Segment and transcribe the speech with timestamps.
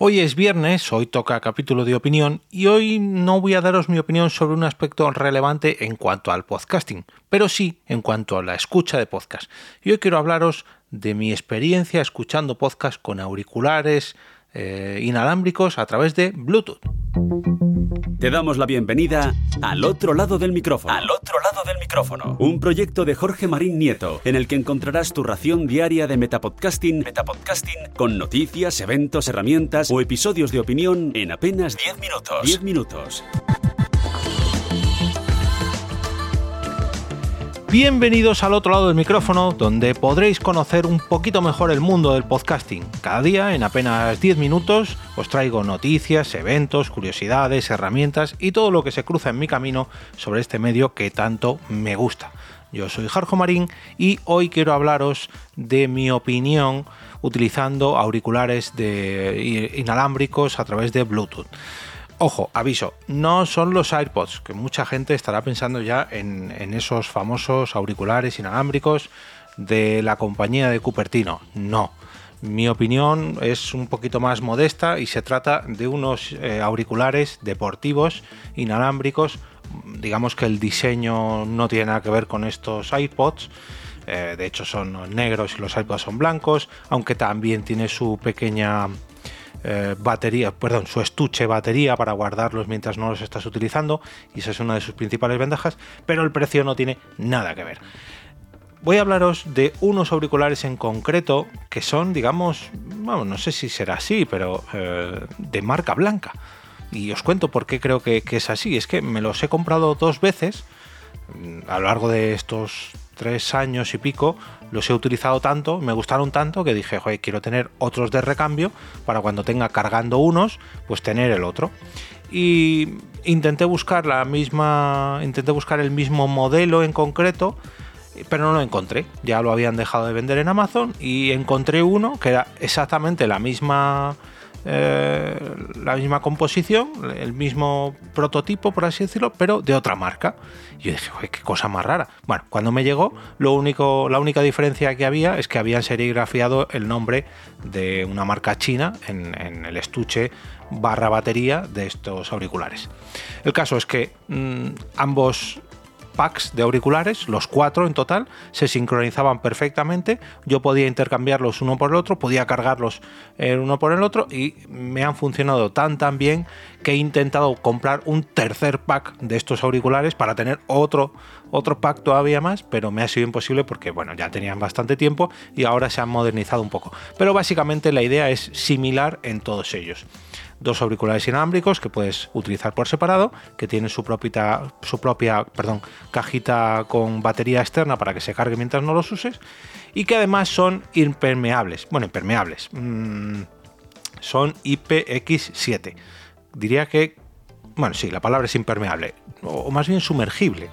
[0.00, 3.98] Hoy es viernes, hoy toca capítulo de opinión y hoy no voy a daros mi
[3.98, 8.54] opinión sobre un aspecto relevante en cuanto al podcasting, pero sí en cuanto a la
[8.54, 9.50] escucha de podcast.
[9.82, 14.14] Y hoy quiero hablaros de mi experiencia escuchando podcast con auriculares
[14.54, 16.80] eh, inalámbricos a través de Bluetooth.
[18.18, 20.92] Te damos la bienvenida al otro lado del micrófono.
[20.92, 22.36] Al otro lado del micrófono.
[22.40, 26.98] Un proyecto de Jorge Marín Nieto, en el que encontrarás tu ración diaria de metapodcasting,
[27.04, 32.42] metapodcasting con noticias, eventos, herramientas o episodios de opinión en apenas 10 minutos.
[32.42, 33.24] 10 minutos.
[37.70, 42.24] Bienvenidos al otro lado del micrófono, donde podréis conocer un poquito mejor el mundo del
[42.24, 42.82] podcasting.
[43.02, 48.82] Cada día, en apenas 10 minutos, os traigo noticias, eventos, curiosidades, herramientas y todo lo
[48.82, 49.86] que se cruza en mi camino
[50.16, 52.32] sobre este medio que tanto me gusta.
[52.72, 56.86] Yo soy Jarjo Marín y hoy quiero hablaros de mi opinión
[57.20, 61.46] utilizando auriculares de inalámbricos a través de Bluetooth.
[62.20, 67.76] Ojo, aviso, no son los AirPods, que mucha gente estará pensando ya en, esos famosos
[67.76, 69.08] auriculares inalámbricos
[69.56, 71.40] de la compañía de Cupertino.
[71.54, 71.92] No,
[72.42, 78.24] mi opinión es un poquito más modesta y se trata de unos eh, auriculares deportivos
[78.56, 79.38] inalámbricos.
[79.84, 83.48] Digamos que el diseño no tiene nada que ver con estos iPods.
[84.08, 88.88] Eh, de hecho son negros y los iPods son blancos, aunque también tiene su pequeña
[89.64, 94.00] eh, batería, perdón, su estuche batería para guardarlos mientras no los estás utilizando
[94.34, 97.64] y esa es una de sus principales ventajas, pero el precio no tiene nada que
[97.64, 97.78] ver.
[98.80, 103.68] Voy a hablaros de unos auriculares en concreto que son, digamos, bueno, no sé si
[103.68, 106.32] será así, pero eh, de marca blanca.
[106.92, 108.76] Y os cuento por qué creo que, es así.
[108.76, 110.64] Es que me los he comprado dos veces
[111.66, 114.36] a lo largo de estos tres años y pico
[114.70, 118.70] los he utilizado tanto, me gustaron tanto que dije, joder, quiero tener otros de recambio
[119.06, 121.70] para cuando tenga cargando unos, pues tener el otro.
[122.30, 127.56] Y intenté buscar la misma, intenté buscar el mismo modelo en concreto,
[128.28, 129.06] pero no lo encontré.
[129.22, 133.38] Ya lo habían dejado de vender en Amazon y encontré uno que era exactamente la
[133.38, 134.16] misma
[134.64, 135.38] eh,
[135.82, 140.36] la misma composición, el mismo prototipo, por así decirlo, pero de otra marca.
[140.78, 142.08] Y yo dije, qué cosa más rara.
[142.26, 146.68] Bueno, cuando me llegó, lo único, la única diferencia que había es que habían serigrafiado
[146.70, 147.24] el nombre
[147.64, 150.30] de una marca china en, el estuche
[150.70, 152.88] barra batería de estos auriculares.
[153.44, 155.60] El caso es que mm, ambos
[156.18, 160.18] packs de auriculares, los cuatro en total, se sincronizaban perfectamente.
[160.46, 163.00] Yo podía intercambiarlos uno por el otro, podía cargarlos
[163.38, 166.44] el uno por el otro y me han funcionado tan tan bien
[166.82, 171.12] que he intentado comprar un tercer pack de estos auriculares para tener otro
[171.52, 175.30] otro pack todavía más, pero me ha sido imposible porque bueno, ya tenían bastante tiempo
[175.54, 176.92] y ahora se han modernizado un poco.
[177.16, 180.04] Pero básicamente la idea es similar en todos ellos
[180.60, 185.82] dos auriculares inalámbricos que puedes utilizar por separado, que tienen su propia, su propia perdón,
[186.10, 189.40] cajita con batería externa para que se cargue mientras no los uses,
[189.94, 191.86] y que además son impermeables.
[191.90, 192.68] Bueno, impermeables.
[192.72, 193.42] Mm,
[194.20, 195.94] son IPX7.
[196.54, 197.16] Diría que,
[197.76, 200.70] bueno, sí, la palabra es impermeable, o más bien sumergible.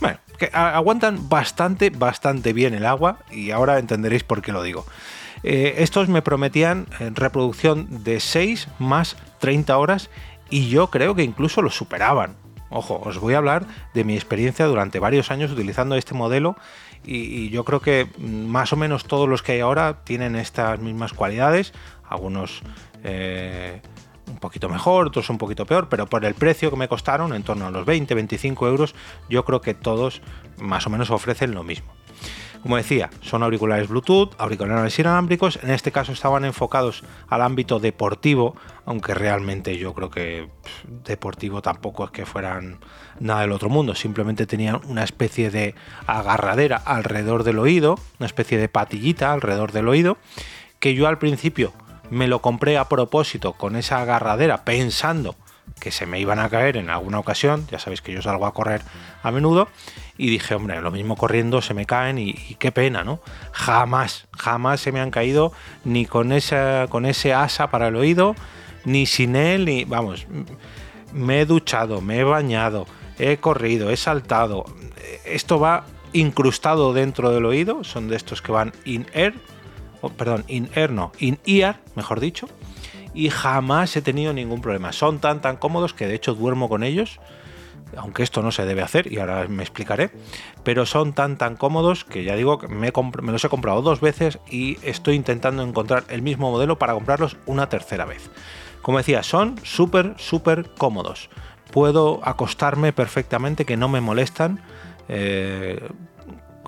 [0.00, 4.86] Bueno, que aguantan bastante, bastante bien el agua y ahora entenderéis por qué lo digo.
[5.42, 10.10] Eh, estos me prometían eh, reproducción de 6 más 30 horas
[10.50, 12.36] y yo creo que incluso lo superaban.
[12.70, 16.56] Ojo, os voy a hablar de mi experiencia durante varios años utilizando este modelo
[17.04, 20.78] y, yo creo que mm, más o menos todos los que hay ahora tienen estas
[20.80, 21.72] mismas cualidades,
[22.08, 22.62] algunos
[23.04, 23.80] eh,
[24.26, 27.42] un poquito mejor, otros un poquito peor, pero por el precio que me costaron, en
[27.42, 28.94] torno a los 20-25 euros,
[29.30, 30.20] yo creo que todos
[30.58, 31.97] más o menos ofrecen lo mismo.
[32.62, 38.56] Como decía, son auriculares Bluetooth, auriculares inalámbricos, en este caso estaban enfocados al ámbito deportivo,
[38.84, 40.48] aunque realmente yo creo que
[41.04, 42.80] deportivo tampoco es que fueran
[43.20, 45.74] nada del otro mundo, simplemente tenían una especie de
[46.06, 50.18] agarradera alrededor del oído, una especie de patillita alrededor del oído,
[50.80, 51.72] que yo al principio
[52.10, 55.36] me lo compré a propósito con esa agarradera pensando
[55.78, 58.54] que se me iban a caer en alguna ocasión, ya sabéis que yo salgo a
[58.54, 58.82] correr
[59.22, 59.68] a menudo,
[60.16, 63.20] y dije, hombre, lo mismo corriendo se me caen y, qué pena, ¿no?
[63.52, 65.52] Jamás, jamás se me han caído
[65.84, 68.34] ni con, esa, con ese asa para el oído,
[68.84, 70.26] ni sin él, ni, vamos,
[71.12, 72.86] me he duchado, me he bañado,
[73.18, 74.64] he corrido, he saltado,
[75.24, 79.34] esto va incrustado dentro del oído, son de estos que van in air,
[80.16, 82.48] perdón, in air no, in ear, mejor dicho,
[83.18, 84.92] y jamás he tenido ningún problema.
[84.92, 87.18] Son tan tan cómodos que de hecho duermo con ellos.
[87.96, 90.10] aunque esto no se debe hacer y ahora me explicaré,
[90.62, 92.92] pero son tan tan cómodos que ya digo que me,
[93.22, 97.38] me, los he comprado dos veces y estoy intentando encontrar el mismo modelo para comprarlos
[97.46, 98.30] una tercera vez.
[98.82, 101.28] Como decía, son súper, súper cómodos.
[101.72, 104.60] Puedo acostarme perfectamente, que no me molestan.
[105.08, 105.80] Eh,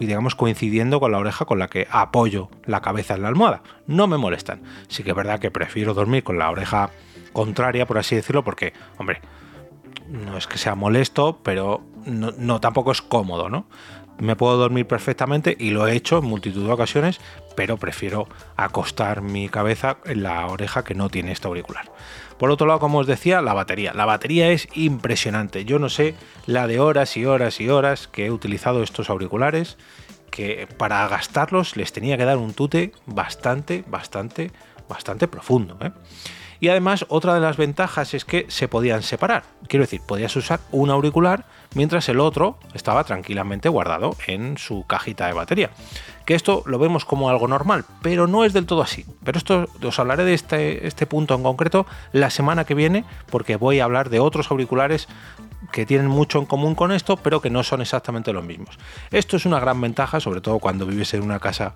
[0.06, 3.62] digamos coincidiendo con la oreja con la que apoyo la cabeza en la almohada.
[3.87, 4.62] No me molestan.
[4.88, 6.91] Sí que es verdad que prefiero dormir con la oreja
[7.32, 9.20] contraria, por así decirlo, porque, hombre,
[10.08, 13.67] no es que sea molesto, pero no, tampoco es cómodo, ¿no?
[14.20, 17.20] Me puedo dormir perfectamente y lo he hecho en multitud de ocasiones,
[17.56, 21.90] pero prefiero acostar mi cabeza en la oreja que no tiene este auricular.
[22.38, 23.93] Por otro lado, como os decía, la batería.
[23.94, 25.64] La batería es impresionante.
[25.64, 26.14] Yo no sé
[26.46, 29.78] la de horas y horas y horas que he utilizado estos auriculares,
[30.31, 34.52] que para gastarlos les tenía que dar un tute bastante, bastante,
[34.88, 35.78] bastante profundo.
[35.82, 35.93] ¿eh?
[36.61, 39.45] Y además, otra de las ventajas es que se podían separar.
[39.67, 45.27] Quiero decir, podías usar un auricular mientras el otro estaba tranquilamente guardado en su cajita
[45.27, 45.71] de batería.
[46.27, 49.07] Que esto lo vemos como algo normal, pero no es del todo así.
[49.25, 53.57] Pero esto os hablaré de este, este punto en concreto la semana que viene, porque
[53.57, 55.09] voy a hablar de otros auriculares
[55.73, 58.79] que tienen mucho en común con esto, pero que no son exactamente los mismos.
[59.11, 61.75] Esto es una gran ventaja, sobre todo cuando vives en una casa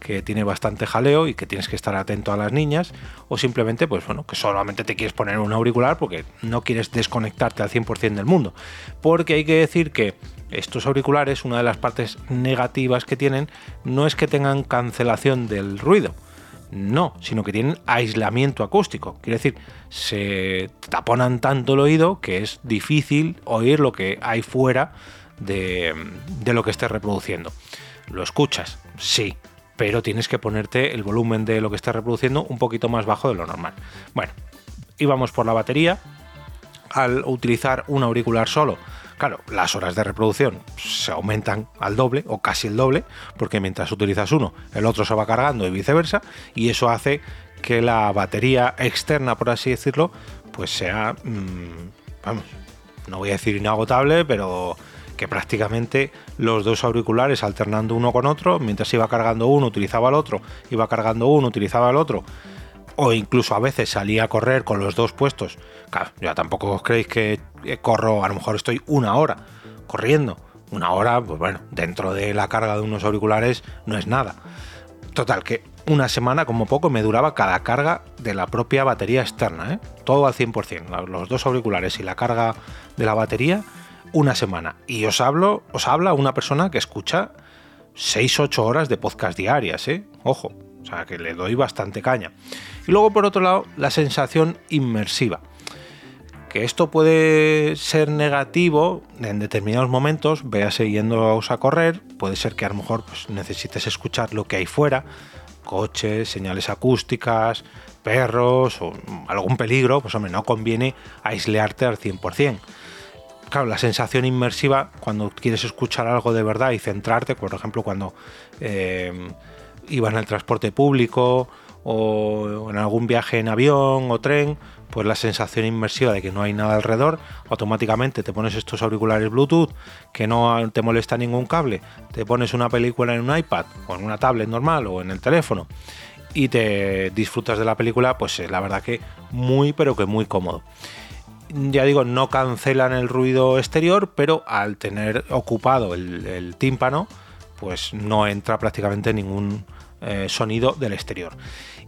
[0.00, 2.92] que tiene bastante jaleo y que tienes que estar atento a las niñas,
[3.28, 7.62] o simplemente, pues bueno, que solamente te quieres poner un auricular porque no quieres desconectarte
[7.62, 8.54] al 100% del mundo.
[9.00, 10.14] Porque hay que decir que
[10.50, 13.50] estos auriculares, una de las partes negativas que tienen,
[13.84, 16.14] no es que tengan cancelación del ruido,
[16.70, 19.18] no, sino que tienen aislamiento acústico.
[19.20, 19.56] Quiere decir,
[19.88, 24.92] se taponan tanto el oído que es difícil oír lo que hay fuera
[25.38, 25.94] de,
[26.44, 27.52] lo que estés reproduciendo.
[28.10, 28.78] ¿Lo escuchas?
[28.98, 29.36] Sí,
[29.76, 33.28] pero tienes que ponerte el volumen de lo que estás reproduciendo un poquito más bajo
[33.28, 33.74] de lo normal.
[34.14, 34.32] Bueno,
[34.98, 35.98] íbamos por la batería.
[36.90, 38.78] Al utilizar un auricular solo,
[39.18, 43.04] Claro, las horas de reproducción se aumentan al doble o casi el doble,
[43.38, 46.20] porque mientras utilizas uno, el otro se va cargando y viceversa,
[46.54, 47.22] y eso hace
[47.62, 50.10] que la batería externa, por así decirlo,
[50.52, 52.44] pues sea, mm, vamos,
[53.08, 54.76] no voy a decir inagotable, pero
[55.16, 60.14] que prácticamente los dos auriculares alternando uno con otro, mientras iba cargando uno, utilizaba el
[60.14, 62.22] otro, iba cargando uno, utilizaba el otro,
[62.96, 65.58] o incluso a veces salía a correr con los dos puestos.
[65.90, 67.40] Claro, ya tampoco os creéis que
[67.82, 69.36] corro, a lo mejor estoy una hora
[69.86, 70.38] corriendo.
[70.70, 74.34] Una hora, pues bueno, dentro de la carga de unos auriculares no es nada.
[75.14, 79.74] Total, que una semana como poco me duraba cada carga de la propia batería externa,
[79.74, 79.80] ¿eh?
[80.04, 82.56] todo al 100%, los dos auriculares y la carga
[82.96, 83.62] de la batería,
[84.12, 84.76] una semana.
[84.88, 87.30] Y os hablo, os habla una persona que escucha
[87.94, 90.04] 6-8 horas de podcast diarias, ¿eh?
[90.24, 90.52] Ojo,
[90.86, 92.32] o sea que le doy bastante caña.
[92.86, 95.40] Y luego por otro lado, la sensación inmersiva.
[96.48, 102.64] Que esto puede ser negativo en determinados momentos, véase yéndoos a correr, puede ser que
[102.64, 105.04] a lo mejor pues, necesites escuchar lo que hay fuera,
[105.64, 107.64] coches, señales acústicas,
[108.02, 108.92] perros o
[109.26, 110.94] algún peligro, pues hombre, no conviene
[111.24, 112.58] aislarte al 100%.
[113.50, 118.14] Claro, la sensación inmersiva cuando quieres escuchar algo de verdad y centrarte, por ejemplo, cuando
[118.60, 119.28] eh,
[119.88, 121.48] ibas en el transporte público
[121.88, 124.58] o en algún viaje en avión o tren,
[124.90, 127.18] pues la sensación inmersiva de que no hay nada alrededor,
[127.48, 129.70] automáticamente te pones estos auriculares Bluetooth
[130.12, 131.80] que no te molesta ningún cable,
[132.12, 135.20] te pones una película en un iPad o en una tablet normal o en el
[135.20, 135.68] teléfono
[136.34, 139.00] y te disfrutas de la película, pues la verdad que
[139.30, 140.62] muy pero que muy cómodo.
[141.50, 147.06] Ya digo, no cancelan el ruido exterior, pero al tener ocupado el tímpano,
[147.60, 149.64] pues no entra prácticamente ningún
[150.00, 151.36] eh, sonido del exterior.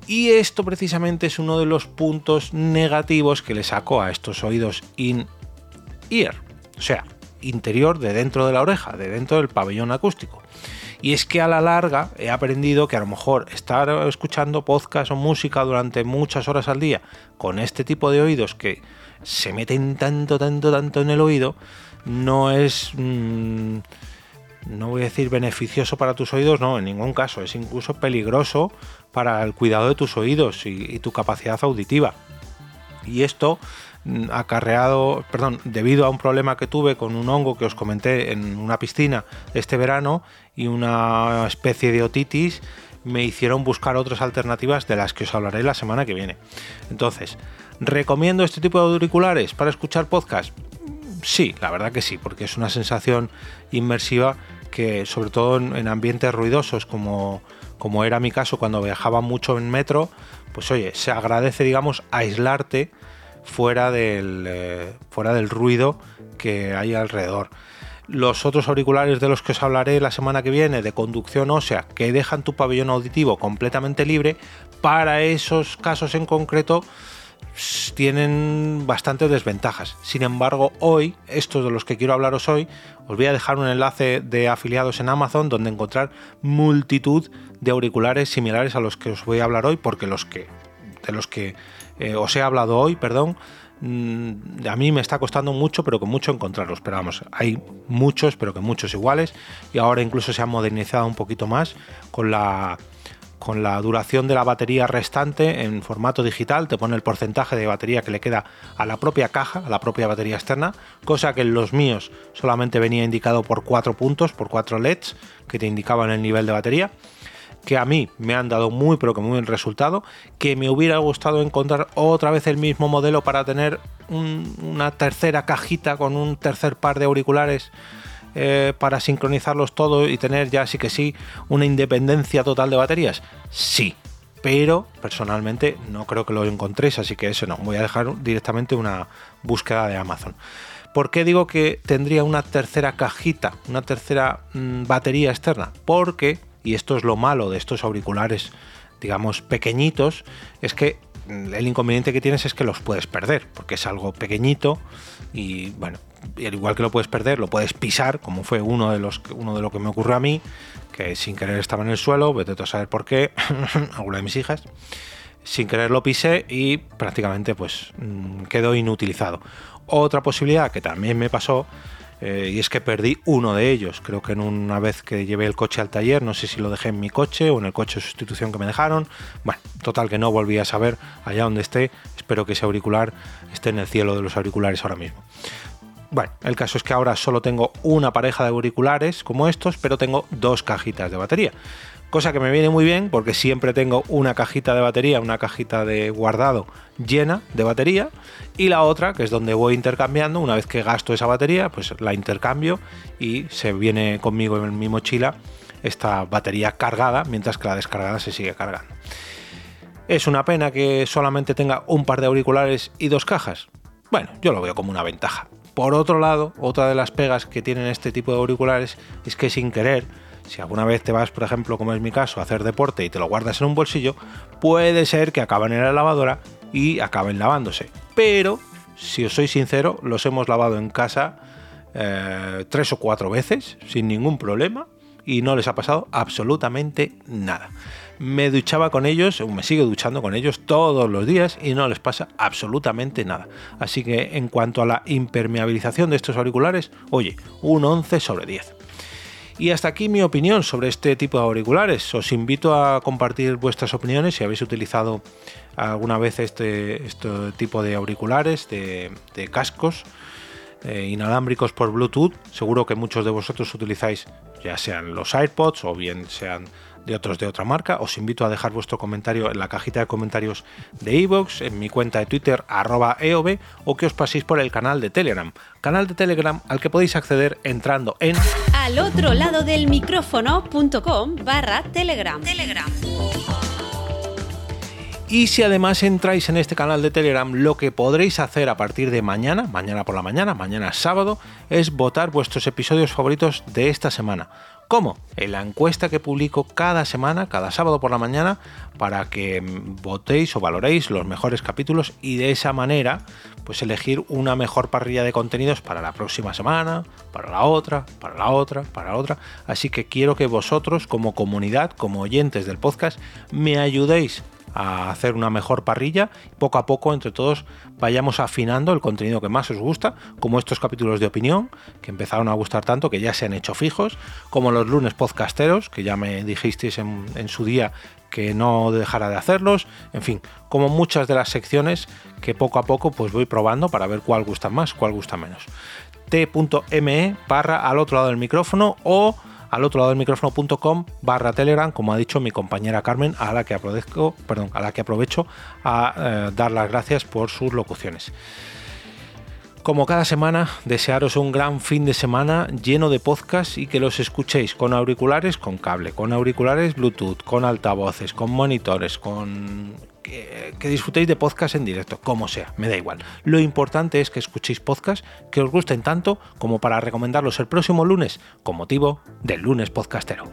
[0.06, 4.82] Y esto precisamente es uno de los puntos negativos que le saco a estos oídos
[4.96, 6.36] in-ear,
[6.78, 7.04] o sea,
[7.40, 10.42] interior de dentro de la oreja, de dentro del pabellón acústico.
[11.00, 15.10] Y es que a la larga he aprendido que a lo mejor estar escuchando podcast
[15.10, 17.02] o música durante muchas horas al día
[17.36, 18.82] con este tipo de oídos que
[19.22, 21.54] se meten tanto, tanto, tanto en el oído,
[22.04, 22.92] no es...
[22.94, 23.78] Mm,
[24.68, 28.70] no voy a decir beneficioso para tus oídos, no, en ningún caso, es incluso peligroso
[29.12, 32.14] para el cuidado de tus oídos y, tu capacidad auditiva.
[33.06, 33.58] Y esto
[34.04, 38.32] mm, acarreado, perdón, debido a un problema que tuve con un hongo que os comenté
[38.32, 40.22] en una piscina este verano
[40.54, 42.60] y una especie de otitis,
[43.04, 46.36] me hicieron buscar otras alternativas de las que os hablaré la semana que viene.
[46.90, 47.38] Entonces,
[47.80, 50.52] ¿recomiendo este tipo de auriculares para escuchar podcast?
[51.22, 53.30] Sí, la verdad que sí, porque es una sensación
[53.70, 54.36] inmersiva
[54.70, 57.42] que sobre todo en, ambientes ruidosos como,
[57.78, 60.08] como era mi caso cuando viajaba mucho en metro,
[60.52, 62.90] pues oye, se agradece, digamos, aislarte
[63.44, 65.98] fuera del, eh, fuera del ruido
[66.36, 67.50] que hay alrededor.
[68.06, 71.86] Los otros auriculares de los que os hablaré la semana que viene de conducción ósea
[71.94, 74.36] que dejan tu pabellón auditivo completamente libre,
[74.80, 76.84] para esos casos en concreto
[77.94, 79.96] tienen bastantes desventajas.
[80.02, 82.68] Sin embargo, hoy, estos de los que quiero hablaros hoy,
[83.08, 86.10] os voy a dejar un enlace de afiliados en Amazon donde encontrar
[86.42, 87.30] multitud
[87.60, 90.46] de auriculares similares a los que os voy a hablar hoy, porque los que
[91.06, 91.54] de los que
[91.98, 93.36] eh, os he hablado hoy, perdón,
[93.80, 96.80] mm, a mí me está costando mucho, pero con mucho encontrarlos.
[96.80, 99.34] Pero vamos, hay muchos, pero que muchos iguales.
[99.72, 101.74] Y ahora incluso se ha modernizado un poquito más
[102.10, 102.78] con la
[103.38, 107.66] con la duración de la batería restante en formato digital, te pone el porcentaje de
[107.66, 108.44] batería que le queda
[108.76, 112.80] a la propia caja, a la propia batería externa, cosa que en los míos solamente
[112.80, 115.16] venía indicado por cuatro puntos, por cuatro LEDs
[115.46, 116.90] que te indicaban el nivel de batería
[117.64, 120.02] que a mí me han dado muy pero que muy buen resultado,
[120.38, 125.96] que me hubiera gustado encontrar otra vez el mismo modelo para tener una tercera cajita
[125.96, 127.70] con un tercer par de auriculares
[128.34, 131.14] eh, para sincronizarlos todos y tener ya sí que sí
[131.48, 133.22] una independencia total de baterías?
[133.50, 133.94] Sí,
[134.42, 138.74] pero personalmente no creo que lo encontréis, así que eso no, voy a dejar directamente
[138.74, 139.08] una
[139.42, 140.34] búsqueda de Amazon.
[140.94, 145.72] ¿Por qué digo que tendría una tercera cajita, una tercera mm, batería externa?
[145.84, 148.52] Porque, y esto es lo malo de estos auriculares,
[149.00, 150.24] digamos, pequeñitos,
[150.62, 154.12] es que mm, el inconveniente que tienes es que los puedes perder, porque es algo
[154.12, 154.78] pequeñito
[155.32, 155.98] y bueno,
[156.36, 159.20] y al igual que lo puedes perder, lo puedes pisar, como fue uno de los
[159.34, 160.40] uno de lo que me ocurrió a mí,
[160.92, 163.32] que sin querer estaba en el suelo, vete a saber por qué,
[163.96, 164.64] alguna de mis hijas,
[165.44, 169.40] sin querer lo pisé y prácticamente pues mm, quedó inutilizado.
[169.86, 171.66] Otra posibilidad que también me pasó
[172.20, 174.00] eh, y es que perdí uno de ellos.
[174.02, 176.70] Creo que en una vez que llevé el coche al taller, no sé si lo
[176.70, 179.06] dejé en mi coche o en el coche de sustitución que me dejaron.
[179.44, 181.90] Bueno, total que no volví a saber allá donde esté.
[182.16, 183.12] Espero que ese auricular
[183.52, 185.22] esté en el cielo de los auriculares ahora mismo.
[186.10, 189.98] Bueno, el caso es que ahora solo tengo una pareja de auriculares como estos, pero
[189.98, 191.52] tengo dos cajitas de batería.
[192.08, 195.84] Cosa que me viene muy bien porque siempre tengo una cajita de batería, una cajita
[195.84, 198.08] de guardado llena de batería
[198.56, 201.92] y la otra, que es donde voy intercambiando, una vez que gasto esa batería, pues
[202.00, 202.80] la intercambio
[203.18, 205.34] y se viene conmigo en mi mochila
[205.82, 208.94] esta batería cargada, mientras que la descargada se sigue cargando.
[210.08, 213.68] ¿Es una pena que solamente tenga un par de auriculares y dos cajas?
[214.10, 215.48] Bueno, yo lo veo como una ventaja.
[215.78, 219.48] Por otro lado, otra de las pegas que tienen este tipo de auriculares es que
[219.48, 220.06] sin querer,
[220.48, 223.10] si alguna vez te vas, por ejemplo, como es mi caso, a hacer deporte y
[223.10, 224.16] te lo guardas en un bolsillo,
[224.60, 226.40] puede ser que acaben en la lavadora
[226.72, 227.90] y acaben lavándose.
[228.16, 228.58] Pero,
[228.96, 231.36] si os soy sincero, los hemos lavado en casa
[231.94, 234.88] eh, tres o cuatro veces sin ningún problema
[235.24, 237.70] y no les ha pasado absolutamente nada
[238.18, 241.98] me duchaba con ellos, me sigo duchando con ellos todos los días y no les
[241.98, 243.48] pasa absolutamente nada.
[243.78, 248.74] Así que en cuanto a la impermeabilización de estos auriculares, oye, un 11 sobre 10.
[249.58, 252.14] Y hasta aquí mi opinión sobre este tipo de auriculares.
[252.14, 255.20] Os invito a compartir vuestras opiniones si habéis utilizado
[255.74, 259.10] alguna vez este, este tipo de auriculares, de,
[259.50, 260.04] cascos
[260.84, 262.34] eh, inalámbricos por Bluetooth.
[262.52, 264.26] Seguro que muchos de vosotros utilizáis
[264.62, 266.64] ya sean los AirPods o bien sean
[267.08, 267.96] de otros de otra marca.
[268.00, 270.64] Os invito a dejar vuestro comentario en la cajita de comentarios
[271.00, 274.70] de iVoox, en mi cuenta de Twitter, arroba EOB, o que os paséis por el
[274.70, 275.52] canal de Telegram.
[275.80, 278.36] Canal de Telegram al que podéis acceder entrando en
[278.74, 282.40] al otro lado del micrófono.com barra Telegram.
[282.40, 282.86] Telegram.
[285.30, 289.10] Y si además entráis en este canal de Telegram, lo que podréis hacer a partir
[289.10, 291.38] de mañana, mañana por la mañana, mañana sábado,
[291.68, 294.48] es votar vuestros episodios favoritos de esta semana.
[294.88, 295.18] ¿Cómo?
[295.36, 298.58] En la encuesta que publico cada semana, cada sábado por la mañana,
[298.96, 299.62] para que
[300.02, 303.20] votéis o valoréis los mejores capítulos y de esa manera,
[303.64, 307.04] pues elegir una mejor parrilla de contenidos para la próxima semana,
[307.34, 309.36] para la otra, para la otra, para la otra.
[309.66, 313.18] Así que quiero que vosotros, como comunidad, como oyentes del podcast,
[313.52, 314.42] me ayudéis
[314.74, 316.30] a hacer una mejor parrilla.
[316.58, 317.64] Poco a poco, entre todos,
[317.98, 321.70] vayamos afinando el contenido que más os gusta, como estos capítulos de opinión,
[322.02, 324.18] que empezaron a gustar tanto, que ya se han hecho fijos,
[324.50, 327.92] como los lunes podcasteros, que ya me dijisteis en, su día
[328.30, 332.08] que no dejara de hacerlos, en fin, como muchas de las secciones
[332.42, 335.64] que poco a poco pues voy probando para ver cuál gusta más, cuál gusta menos.
[336.28, 339.34] t.me barra al otro lado del micrófono o
[339.70, 343.64] al otro lado del micrófono.com barra Telegram, como ha dicho mi compañera Carmen, a la
[343.64, 345.46] que aprovecho, perdón, a la que aprovecho
[345.84, 348.32] a eh, dar las gracias por sus locuciones.
[349.88, 354.20] Como cada semana, desearos un gran fin de semana lleno de podcasts y que los
[354.20, 361.26] escuchéis con auriculares con cable, con auriculares Bluetooth, con altavoces, con monitores, con que, disfrutéis
[361.26, 363.24] de podcast en directo, como sea, me da igual.
[363.44, 368.04] Lo importante es que escuchéis podcasts que os gusten tanto como para recomendarlos el próximo
[368.04, 370.52] lunes con motivo del lunes podcastero.